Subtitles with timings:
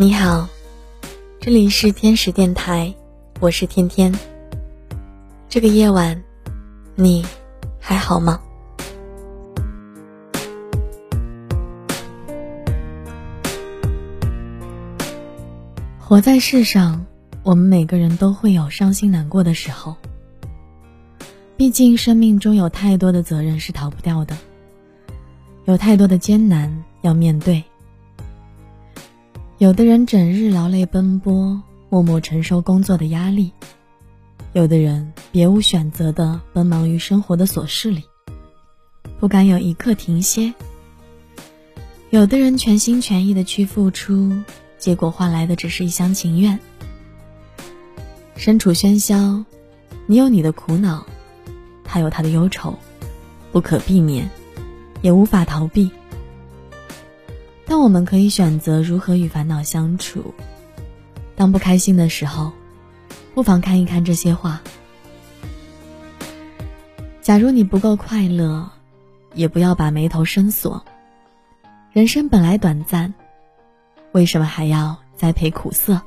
[0.00, 0.48] 你好，
[1.40, 2.94] 这里是天使电台，
[3.40, 4.14] 我是天天。
[5.48, 6.22] 这个夜晚，
[6.94, 7.26] 你
[7.80, 8.40] 还好吗？
[15.98, 17.04] 活在世上，
[17.42, 19.96] 我们每个人都会有伤心难过的时候。
[21.56, 24.38] 毕竟，生命中有太多的责任是逃不掉的，
[25.64, 27.64] 有太多的艰难要面对。
[29.58, 33.50] 有的人整日劳累奔波，默默承受工作的压力；
[34.52, 38.04] 有的人别无选择的奔忙于生活的琐事里，
[39.18, 40.52] 不敢有一刻停歇；
[42.10, 44.32] 有的人全心全意的去付出，
[44.78, 46.56] 结果换来的只是一厢情愿。
[48.36, 49.44] 身处喧嚣，
[50.06, 51.04] 你有你的苦恼，
[51.82, 52.78] 他有他的忧愁，
[53.50, 54.30] 不可避免，
[55.02, 55.90] 也无法逃避。
[57.68, 60.34] 但我们可以选择如何与烦恼相处。
[61.36, 62.50] 当不开心的时候，
[63.34, 64.60] 不妨看一看这些话。
[67.20, 68.66] 假如你不够快乐，
[69.34, 70.82] 也不要把眉头深锁。
[71.92, 73.12] 人生本来短暂，
[74.12, 76.00] 为什么还要栽培苦涩？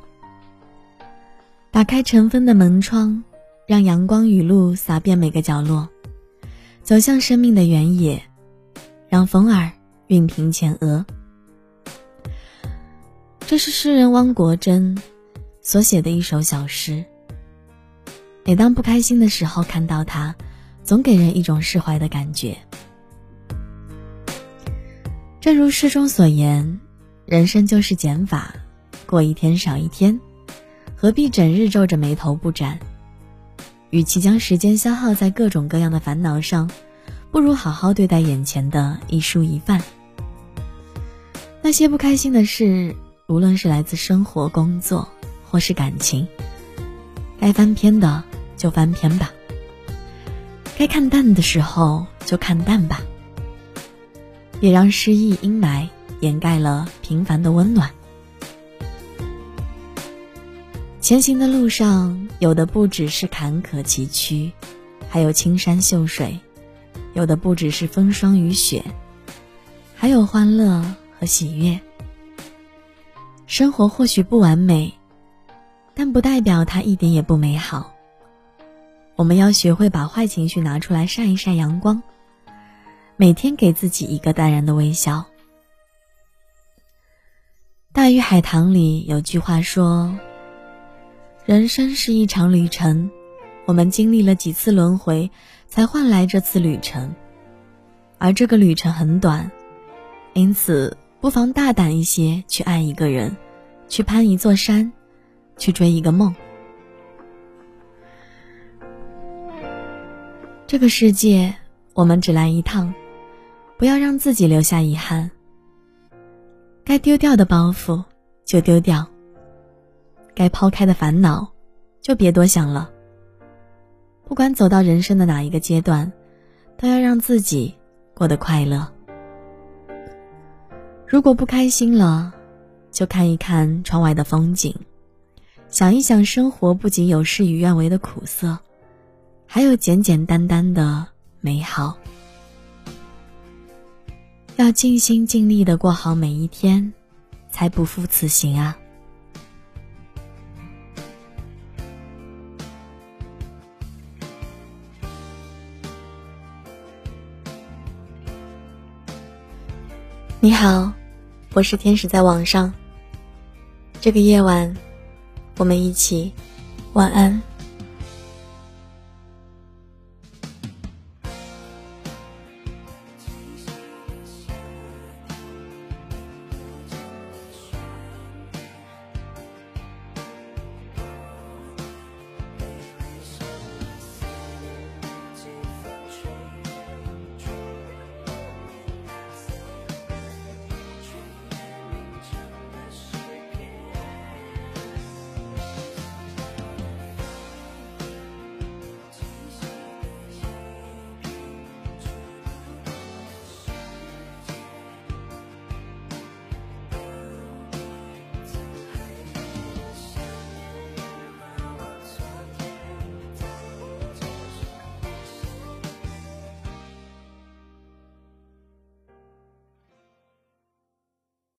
[1.70, 3.24] 打开尘封的门窗，
[3.68, 5.88] 让阳光雨露洒遍每个角落。
[6.82, 8.20] 走向生命的原野，
[9.08, 9.72] 让风儿
[10.08, 11.06] 熨平前额。
[13.52, 14.98] 这是诗人汪国真
[15.62, 17.04] 所写的一首小诗。
[18.46, 20.34] 每当不开心的时候，看到它，
[20.86, 22.58] 总给人一种释怀的感觉。
[25.42, 26.80] 正如诗中所言，
[27.26, 28.56] 人生就是减法，
[29.06, 30.18] 过一天少一天，
[30.96, 32.80] 何必整日皱着眉头不展？
[33.90, 36.72] 与其将时间消耗在各种各样的烦恼上，
[37.32, 39.84] 不如好好对待眼前的一蔬一饭。
[41.62, 42.96] 那些不开心的事。
[43.32, 45.08] 无论是来自生活、工作，
[45.50, 46.28] 或是感情，
[47.40, 48.22] 该翻篇的
[48.58, 49.32] 就翻篇吧。
[50.78, 53.02] 该看淡的时候就看淡吧。
[54.60, 55.88] 别让失意阴霾
[56.20, 57.90] 掩盖了平凡的温暖。
[61.00, 64.52] 前行的路上，有的不只是坎坷崎岖，
[65.10, 66.38] 还有青山秀水；
[67.14, 68.84] 有的不只是风霜雨雪，
[69.96, 70.84] 还有欢乐
[71.18, 71.80] 和喜悦。
[73.52, 74.94] 生活或许不完美，
[75.94, 77.94] 但不代表它一点也不美好。
[79.18, 82.02] 我们要学会把坏情绪拿出来晒一晒阳光，
[83.18, 85.26] 每天给自己一个淡然的微笑。
[87.92, 90.18] 大鱼海棠里有句话说
[91.44, 93.12] ：“人生是一场旅程，
[93.66, 95.30] 我们经历了几次轮回，
[95.68, 97.14] 才换来这次旅程。
[98.18, 99.52] 而这个旅程很短，
[100.32, 103.38] 因此。”不妨大胆一些，去爱一个人，
[103.88, 104.92] 去攀一座山，
[105.56, 106.34] 去追一个梦。
[110.66, 111.54] 这个世界，
[111.94, 112.92] 我们只来一趟，
[113.78, 115.30] 不要让自己留下遗憾。
[116.84, 118.04] 该丢掉的包袱
[118.44, 119.08] 就丢掉，
[120.34, 121.48] 该抛开的烦恼
[122.02, 122.90] 就别多想了。
[124.26, 126.12] 不管走到人生的哪一个阶段，
[126.78, 127.76] 都要让自己
[128.16, 128.91] 过得快乐。
[131.12, 132.32] 如果不开心了，
[132.90, 134.74] 就看一看窗外的风景，
[135.68, 138.58] 想一想生活不仅有事与愿违的苦涩，
[139.46, 141.06] 还有简简单单的
[141.42, 141.98] 美好。
[144.56, 146.94] 要尽心尽力的过好每一天，
[147.50, 148.78] 才不负此行啊！
[160.40, 160.94] 你好。
[161.54, 162.74] 我是天使，在网上。
[164.00, 164.74] 这个夜晚，
[165.58, 166.32] 我们一起
[166.94, 167.42] 晚安。